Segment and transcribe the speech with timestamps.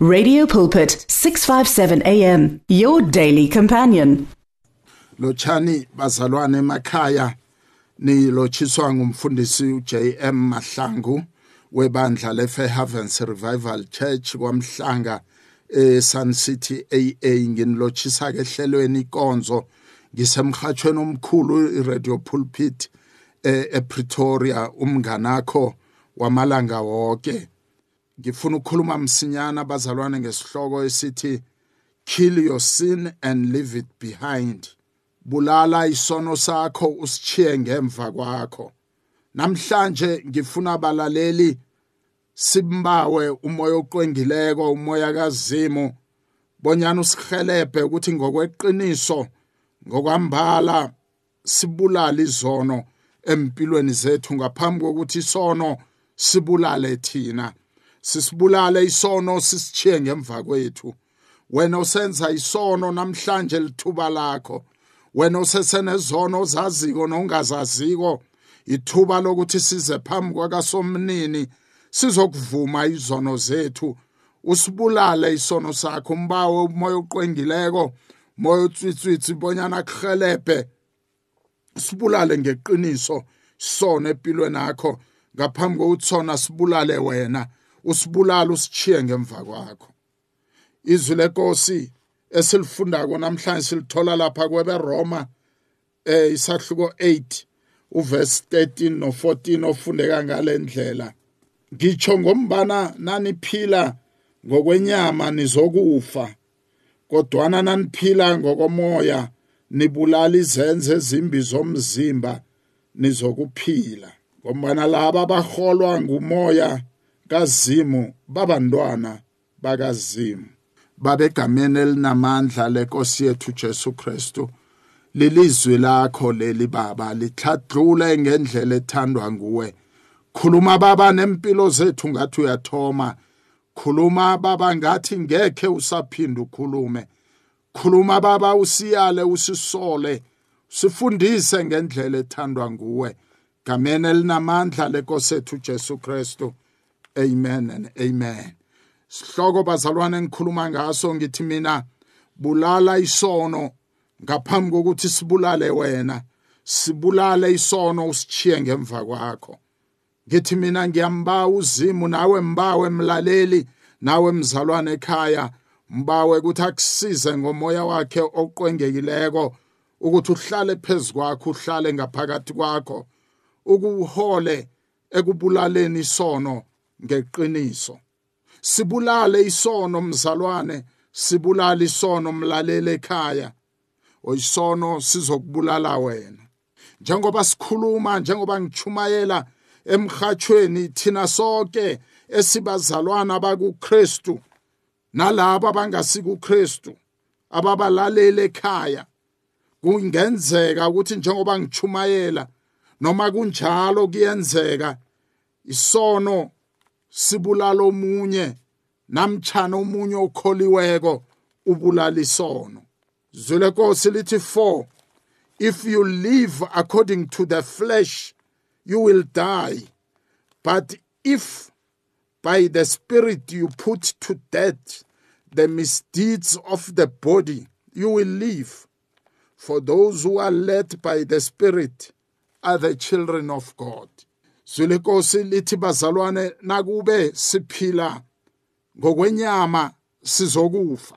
[0.00, 4.28] Radio Pulpit 657 AM your daily companion.
[5.18, 7.34] Lochani bazalwane emakhaya
[7.98, 11.22] ni lochiswa ngumfundisi uJM Mahlangu
[11.72, 15.20] webandla leFair Havens Revival Church kwamhlanga
[15.68, 19.64] eSun City AA nginilochisa ke ehlelweni ikonzo
[20.14, 22.90] ngisemhathweni omkhulu iRadio Pulpit
[23.42, 25.74] ePretoria umnganakho
[26.16, 27.48] wamalanga wonke
[28.20, 31.42] ngifuna ukukhuluma msinyana bazalwane ngesihloko esithi
[32.04, 34.68] kill your sin and leave it behind.
[35.24, 38.72] Bulala isono sakho usichiye ngemva kwakho.
[39.34, 41.58] Namhlanje ngifuna abalaleli
[42.34, 45.92] simbawe umoya oqwengileko umoya kazimu.
[46.62, 49.26] Bonyana usihelebhe ukuthi ngokweqiniso
[49.88, 50.92] ngokwambala
[51.44, 52.84] sibulala izono
[53.22, 55.76] empilweni zethu ngaphambi kokuthi isono
[56.16, 57.52] sibulale thina.
[58.00, 60.94] Sisibulale isono sisichiye ngemva kwethu.
[61.50, 64.64] Wena usenza isono namhlanje lithuba lakho.
[65.14, 68.22] Wena usesenezono ozaziko nongazaziko.
[68.66, 71.46] Ithuba lokuthi size phambi kwakasomnini
[71.90, 73.96] sizokuvuma izono zethu.
[74.44, 77.92] Usibulale isono sakho umbawe umoya oqwengileko
[78.36, 80.68] moya otswitswitsi bonyana kuhelebhe
[81.76, 83.24] sibulale ngeqiniso
[83.58, 84.98] sona empilweni yakho.
[85.36, 87.46] Ngaphambi kokuthi sona sibulale wena.
[87.84, 89.88] Usibulala usichiye ngemva kwakho.
[90.84, 91.92] Izwi lenkosi
[92.30, 95.26] esilifundako namhlanje silithola lapha kweberoma
[96.04, 97.44] eh isahluko 8
[97.90, 101.12] uverse 13 no 14 ofundeka ngale ndlela.
[101.74, 103.96] Ngitsho ngombana naniphila
[104.46, 106.34] ngokwenyama nizokufa
[107.08, 109.28] kodwana naniphila ngokomoya
[109.70, 112.40] nibulala izenze ezimbi zomzimba
[112.94, 114.12] nizokuphila.
[114.40, 116.82] Ngombana laba abaholwa ngumoya
[117.28, 119.20] kazimu babantwana
[119.62, 120.46] bakazimu.
[120.96, 124.50] Babegameni elinamandla lenkosi yethu Jesu Kristu.
[125.14, 129.74] Lelizwi lakho leli baba lithadlule ngendlela ethandwa nguwe.
[130.32, 133.16] Khuluma baba nempilo zethu ngathi uyathoma.
[133.74, 137.06] Khuluma baba ngathi ngekhe usaphinda ukhulume.
[137.72, 140.22] Khuluma baba usiyale usisole
[140.68, 143.16] sifundise ngendlela ethandwa nguwe.
[143.66, 146.54] Gameni elinamandla lenkosi yethu Jesu Kristu.
[147.18, 148.54] Amen and amen.
[149.08, 151.84] Sihloko bazalwane engikhuluma ngaso ngithi mina
[152.36, 153.70] bulala isono
[154.22, 156.22] ngaphambi kokuthi sibulale wena.
[156.64, 159.58] Sibulale isono usichiye ngemva kwakho.
[160.28, 163.66] Ngithi mina ngiyambawa uzimu nawe mbawe emlaleli
[164.00, 165.50] nawe mzalwane ekhaya.
[165.90, 169.56] Mbawe ukuthi akusize ngomoya wakhe oqwengekileko
[170.00, 173.06] ukuthi uhlale phezukwakho uhlale ngaphakathi kwakho.
[173.64, 174.68] Ukuhole
[175.10, 176.62] ekubulaleni isono
[177.04, 178.00] ngeqiniso.
[178.60, 183.52] Sibulale isono mzalwane sibulale isono mlalele ekhaya.
[184.24, 186.42] Oyisono sizokubulala wena.
[187.00, 189.46] Njengoba sikhuluma njengoba ngichumayela
[189.84, 191.98] emhathweni thina sonke
[192.28, 194.40] esibazalwana bakuKristu
[195.12, 196.96] nalabo abangasikuKristu
[197.50, 199.06] ababalalele ekhaya
[199.82, 202.46] kungenzeka ukuthi njengoba ngichumayela
[203.00, 204.96] noma kunjalo kuyenzeka
[205.64, 206.50] isono
[207.08, 208.54] sibulala omunye
[209.08, 211.22] namtshana omunye okholiweko
[211.66, 212.82] ubulala isono.
[213.32, 214.86] Zwele nkosi lithi 4
[215.58, 218.34] if you live according to the flesh
[218.84, 219.78] you will die.
[220.62, 221.70] But if
[222.42, 225.04] by the spirit you put to death
[225.50, 228.86] the misdeeds of the body you will live.
[229.56, 232.12] For those who are led by the spirit
[232.62, 234.08] are the children of god
[234.74, 238.22] zwile nkosi lithi bazalwane nakube siphila
[238.98, 239.90] ngokwenyama
[240.22, 241.16] sizokufa.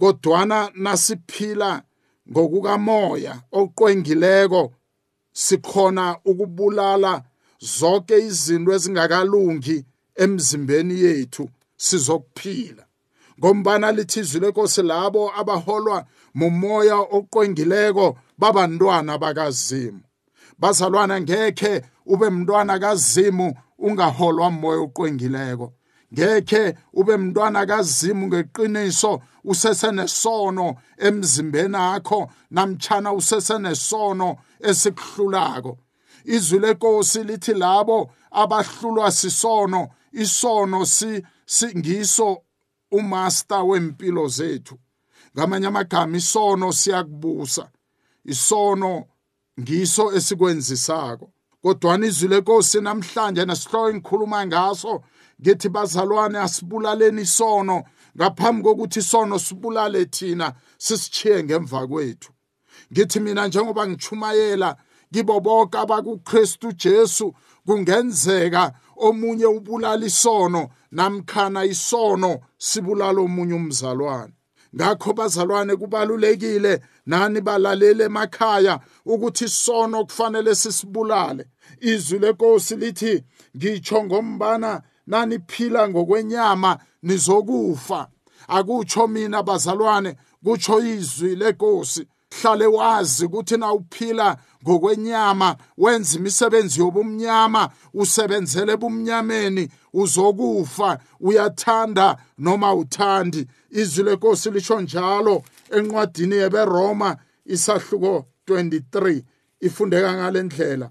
[0.00, 1.82] Kodwana nasiphila
[2.30, 4.72] ngokukamoya oqwengileko
[5.32, 7.22] sikhona ukubulala
[7.58, 9.84] zonke izinto ezingakalungi
[10.14, 12.84] emzimbeni yethu sizokuphila.
[13.38, 20.00] Ngombana lithi izwi lenkosi labo abaholwa mumoya oqwengileko babantwana bakazimu.
[20.58, 25.72] Bazalwana ngekhe ube mntwana kazimu ungaholwa moya oqwengileko.
[26.12, 35.78] Ngekhe ube mntwana kazimu ngeqiniso usesenesono emzimbeni akho namtshana usesenesono esikuhlulako
[36.24, 42.42] izwi lenkosi lithi labo abahlulwa sisono isono si, si ngiso
[42.90, 44.78] umaster wempilo zethu.
[45.36, 47.70] Ngamanye amagama isono siyakubusa.
[48.24, 49.04] Isono
[49.60, 51.30] ngiso esikwenzisako.
[51.62, 55.02] Kodwa izwi lenkosi namhlanje nesihloko engikhuluma ngaso
[55.40, 57.84] ngithi bazalwane asibulaleni isono.
[58.16, 62.32] Ngaphambi kokuthi isono sibulale thina sisichiye ngemva kwethu.
[62.92, 64.76] Ngithi mina njengoba ngichumayela
[65.12, 67.34] kibo bonke abakuKristu Jesu
[67.66, 74.32] kungenzeka omunye ubulala isono namkhana isono sibulala omunye umzalwane.
[74.74, 81.46] Ngakho bazalwane kubalulekile nani balalele emakhaya ukuthi isono kufanele sisibulale?
[81.80, 83.24] Izwi lenkosi lithi
[83.56, 88.08] ngitsho ngombana nani phila ngokwenyama nizokufa.
[88.48, 92.06] Akutsho mina bazalwane kutsho izwi lenkosi.
[92.42, 103.46] Hlale wazi ukuthi na uphila ngokwenyama wenza imisebenzi yobumnyama usebenzele bumnyameni uzokufa uyathanda noma uthandi
[103.70, 105.42] izwi lenkosi lisho njalo.
[105.76, 109.22] Encwadini yeberoma isahluko 23
[109.60, 110.90] ifundeka ngalendlela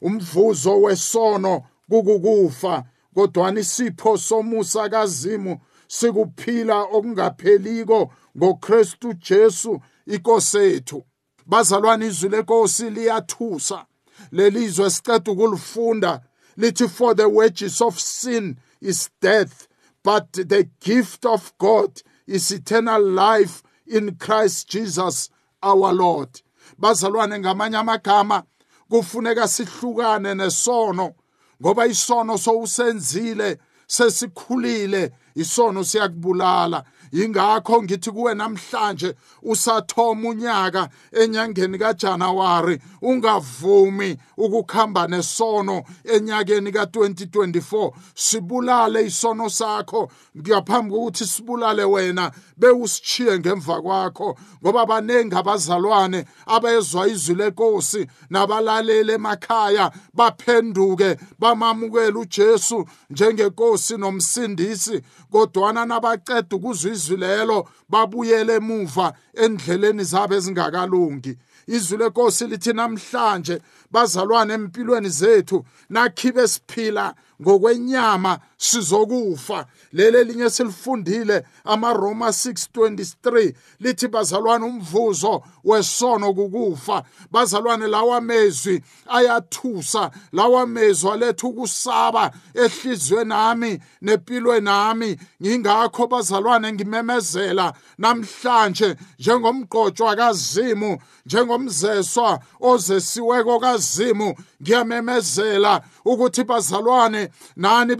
[0.00, 2.84] umvuzo wesono kukukufa
[3.14, 11.04] kodwa isipho somusa kazimu sikuphila okungapheliko ngoKristu Jesu inkosi yethu.
[11.46, 13.86] Bazalwane izwi lenkosi liyathusa.
[14.32, 16.20] Lelizwe siqeda ukulifunda
[16.56, 19.66] lithi for the wages of sin is death
[20.04, 25.30] but the gift of God is eternal life in Christ Jesus
[25.62, 26.42] our Lord.
[26.78, 28.42] Bazalwane ngamanye amagama
[28.88, 31.14] kufuneka sihlukane nesono
[31.62, 36.84] ngoba isono sowusenzile sesikhulile isono siyakubulala.
[37.12, 45.82] Yingakho ngithi kuwe namhlanje usathoma unyaka enyangeni kaJanuwari ungavumi ukukhamba nesono
[46.14, 54.38] enyakeni ka2024 sibulale isono sakho ngaphambi kokuthi sibulale wena bewusichiye ngemva kwakho.
[54.62, 66.56] Ngoba baningi abazalwane abezwa izwi lenkosi nabalalele emakhaya baphenduke bamamukela uJesu njengenkosi nomsindisi kodwana nabaceda
[66.56, 71.36] ukuzwa izwi lelo babuyele emuva endleleni zabo ezingakalungi
[71.66, 73.60] izwi lenkosi lithi namhlanje
[73.90, 79.66] bazalwane empilweni zethu nakhibe siphila ngokwenyama sizokufa.
[79.92, 87.02] Lele linye silifundile amaroma 6:23 lithi bazalwane umvuzo wesono kukufa.
[87.30, 97.72] Bazalwane lawa mezwi ayathusa lawa mezwi aletha ukusaba ehlizweni nami nempilweni nami ngingakho bazalwane ngimemezela
[97.98, 104.34] namhlanje njengomgqotshwa kazimu njengomzeswa ozesiweko kazimu.
[104.62, 107.96] Ngiyamemezela ukuthi bazalwane nani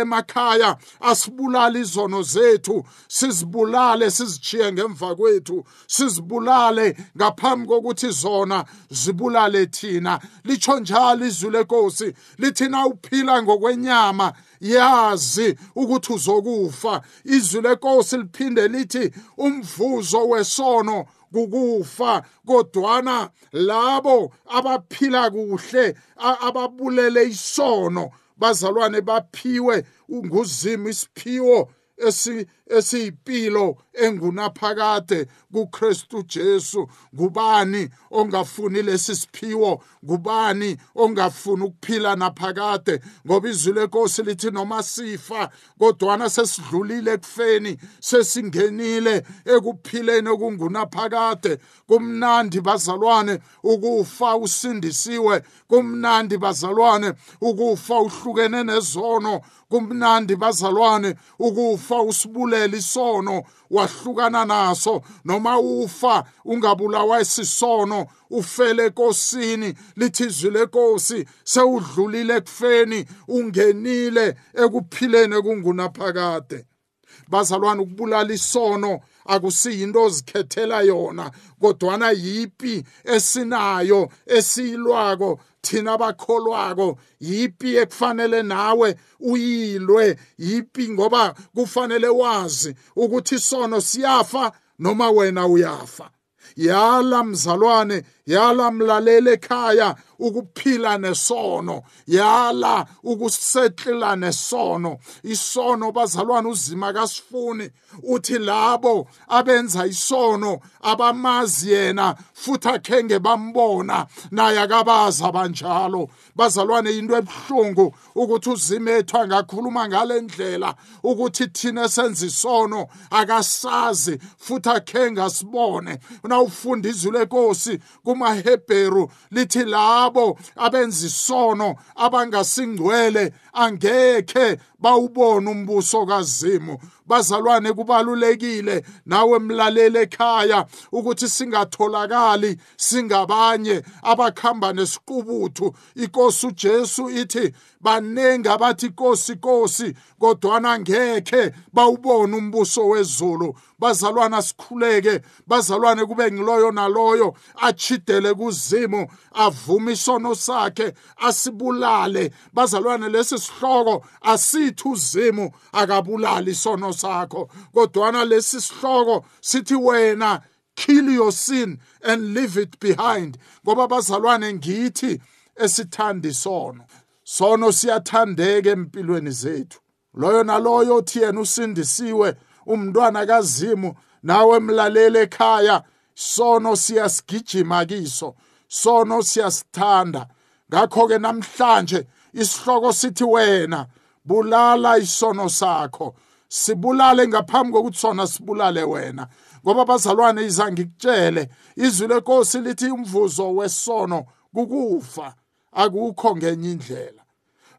[0.00, 10.20] balalela emakhaya asibulala izono zethu sizibulale sizichiye ngemva kwethu sizibulale ngaphambi kokuthi zona zibulale thina.
[10.44, 17.02] Litsho njalo izwi lenkosi lithina uphila ngokwenyama yazi ukuthi uzokufa.
[17.24, 22.22] Izwi lenkosi liphinde lithi umvuzo wesono kukufa.
[22.46, 28.10] Kodwana labo abaphila kuhle ababulele isono
[28.40, 29.84] bazalwane baphiwe
[30.14, 31.58] nguzimo isiphiwo
[32.66, 36.88] esiyimpilo engunaphakade kuKristu Jesu.
[37.16, 39.82] Kubani ongafuni lesi siphiwo?
[40.06, 43.00] Kubani ongafuni ukuphila naphakade?
[43.26, 51.58] Ngoba izwi lenkosi lithi noma sifa kodwana sesidlulile ekufeni sesingenile ekuphileni okungunaphakade.
[51.86, 55.42] Kumnandi bazalwane ukufa usindisiwe.
[55.68, 59.40] Kumnandi bazalwane ukufa uhlukene nezono.
[59.68, 65.02] Kumnandi bazalwane ukufa usibulela isono wahlukana naso.
[65.24, 76.64] Noma ufa ungabulawa isisono ufele enkosini lithi izwi lenkosi sewudlulile ekufeni ungenile ekuphileni ekungunaphakade
[77.30, 81.30] bazalwane ukubulala isono akusiyinto ozikhethela yona
[81.60, 93.34] kodwana yipi esinayo esiyilwako thina bakholwako yipi ekufanele nawe uyilwe yipi ngoba kufanele wazi ukuthi
[93.34, 96.10] isono siyafa noma wena uyafa.
[96.56, 101.82] Yala mzalwane yala mlalele ekhaya ukuphila nesono.
[102.06, 104.98] Yala ukusetlela nesono.
[105.22, 107.70] Isono bazalwane uzima kasifuni.
[108.02, 114.06] Uthi labo abenza isono abamazi yena futhi akhenge bambona.
[114.30, 122.26] Naye akabazi abanjalo bazalwane into ebuhlungu ukuthi uzima ethu angakhuluma ngale ndlela ukuthi thina senza
[122.26, 127.78] isono akasazi futhi akhenge asibone nawufunda izwi lenkosi
[128.20, 136.78] kumahebheru lithi labo abenza isono abangasingcwele angekhe bawubone umbuso kazimu.
[137.06, 148.86] Bazalwane kubalulekile nawe mlaleli ekhaya ukuthi singatholakali singabanye abakhamba nesiqubuthu inkosi uJesu ithi baningi abathi
[148.86, 153.54] inkosi inkosi kodwana ngekhe bawubone umbuso wezulu.
[153.78, 162.30] Bazalwana sikhuleke bazalwane kube ngiloyo naloyo achidele kuzimu avume isono sakhe asibulale.
[162.52, 167.50] Bazalwane lesi sihloko asithi uzimu akabulali isono sakho.
[167.74, 170.42] Kodwana lesi sihloko sithi wena
[170.76, 173.38] kill your sin and leave it behind.
[173.64, 175.20] Ngoba bazalwane ngithi
[175.56, 176.84] esithanda isono.
[177.24, 179.80] Sono siyathandeka empilweni zethu.
[180.14, 185.82] Loyo naloyo othi yena usindisiwe umntwana kazimu nawe mlaleli ekhaya
[186.14, 188.34] sono siyasigijima kiso.
[188.68, 190.26] Sono siyasithanda.
[190.70, 193.86] Ngakho ke namhlanje isihloko sithi wena
[194.24, 196.14] bulala isono sakho.
[196.48, 199.28] Sibulale ngaphambi kokuthi sona sibulale wena.
[199.64, 205.34] Ngoba bazalwane iza ngikutshele izwi lenkosi lithi umvuzo wesono kukufa.
[205.72, 207.22] Akukho ngenye indlela.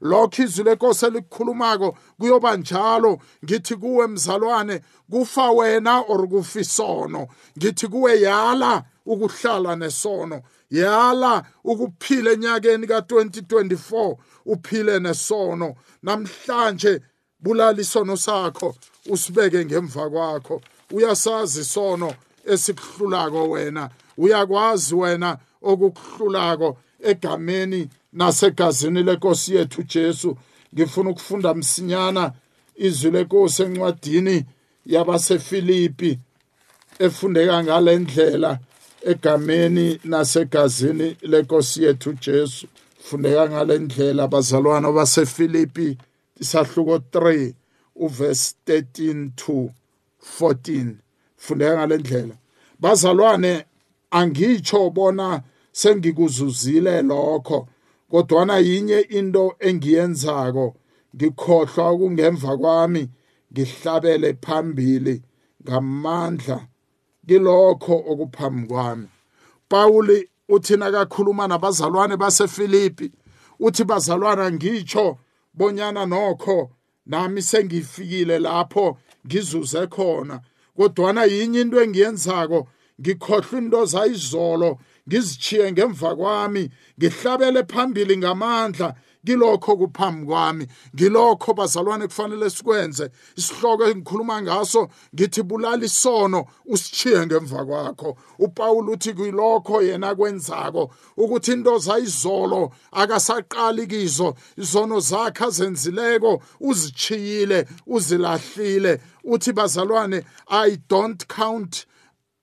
[0.02, 3.20] Lokho izwi lenkosi elikhulumako kuyoba njalo.
[3.46, 4.82] Ngithi kuwe mzalwane
[5.12, 7.28] kufa wena or kufa isono
[7.58, 10.42] ngithi kuwe yala ukuhlala nesono.
[10.72, 15.76] Yala ukuphila enyakeni ka2024 uphile nesono.
[16.04, 17.02] Namhlanje
[17.40, 18.76] bulala isono sakho
[19.10, 20.62] usibeke ngemva kwakho.
[20.92, 22.14] Uyasazi isono
[22.46, 23.90] esikuhlulako wena.
[24.18, 30.38] Uyakwazi wena okukuhlulako egameni nasegazini lenkosi yethu Jesu.
[30.74, 32.32] Ngifuna ukufunda msinyana
[32.76, 34.46] izwi lenkosi encwadini
[34.86, 36.20] yabasefilipi
[37.00, 38.60] efundeka ngalendlela
[39.06, 42.68] egameni nasegazini lenkosi yethu Jesu.
[43.04, 45.98] Fundeka ngalendlela bazalwana basefilipi
[46.40, 47.54] isahluko 3
[47.96, 49.70] uverse 13 to
[50.40, 50.94] 14
[51.38, 52.36] fundeka ngalendlela
[52.80, 53.66] bazalwane
[54.12, 55.42] angitsho bona
[55.72, 57.68] sengikuzuzile lokho
[58.12, 60.76] kodwana yinye into engiyenzako
[61.16, 63.10] ngikhohlwa ukungemva kwami
[63.52, 65.22] ngihlabele phambili
[65.64, 66.71] ngamandla.
[67.28, 69.08] Kilokho okuphambi kwami.
[69.70, 73.12] Pawuli uthi nakakhuluma nabazalwane baseFilipi
[73.60, 75.18] uthi bazalwana ngitsho
[75.54, 76.72] bonyana nokho
[77.06, 78.98] nami sengifikile lapho
[79.28, 80.42] ngizuze khona.
[80.78, 82.68] Kodwana yinye into engiyenzako
[83.02, 90.68] ngikhohlwa into zayizolo ngizichiye ngemva kwami ngihlabele phambili ngamandla kilokho kuphambi kwami.
[90.96, 93.10] Ngilokho bazalwane kufanele sikwenze.
[93.36, 98.18] Isihloko engikhuluma ngaso ngithi bulala isono usichiye ngemva kwakho.
[98.40, 104.36] uPaul uthi kuyilokho yena kwenzako ukuthi into zayizolo akasaqali kizo.
[104.58, 109.02] Izono zakhe azenzileko uzichiyile uzilahlile.
[109.24, 111.86] Uthi bazalwane i don't count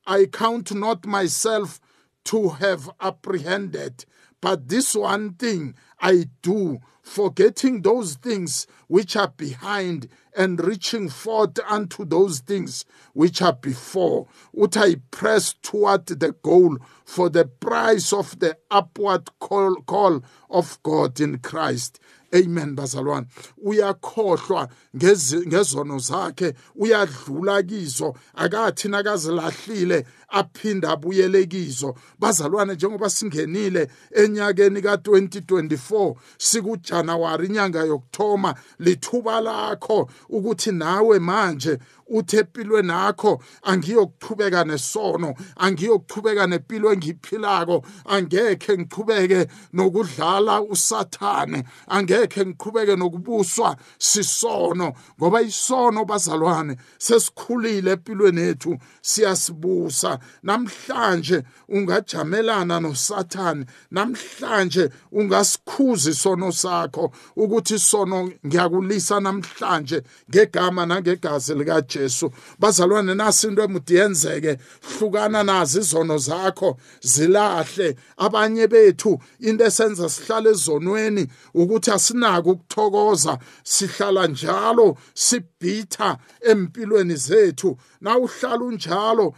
[0.06, 1.80] i count not myself
[2.24, 4.04] to have apprehended.
[4.40, 11.58] But this one thing I do, forgetting those things which are behind and reaching forth
[11.68, 14.28] unto those things which are before.
[14.52, 20.78] Would I press toward the goal for the price of the upward call, call of
[20.82, 21.98] God in Christ.
[22.34, 23.26] amen bazalwane
[23.64, 31.94] uyakhohlwa ngezono zakhe uyadlula kizo akathi nakazilahlile aphinda abuyele kizo.
[32.18, 42.88] Bazalwane njengoba singenile enyakeni ka2024 sikuJanuary inyanga yokthoma lithuba lakho ukuthi nawe manje uthe empilweni
[42.88, 55.42] nakho angiyokuthubeka nesono angiyokuthubeka nempilo engiyiphilako angekhe ngiqhubeke nokudlala usathane angekhe ngiqhubeke nokubuswa sisono ngoba
[55.42, 60.17] isono bazalwane sesikhulile empilweni yethu siyasibusa.
[60.42, 72.08] Namhlanje ungajamelana nosathane namhlanje ungasikhuza isono sakho ukuthi isono ngiyakulisa namhlanje ngegama nangegazi likaJesu.
[72.08, 74.58] Jesu bazalwane nasi into emude yenzeke.
[74.82, 77.96] Hlukana nazo izono zakho zilahle.
[78.16, 87.78] Abanye bethu into esenza sihlale ezonweni ukuthi asinako ukuthokoza sihlala njalo sibhitha empilweni zethu.
[88.00, 89.34] Na uhlala unjalo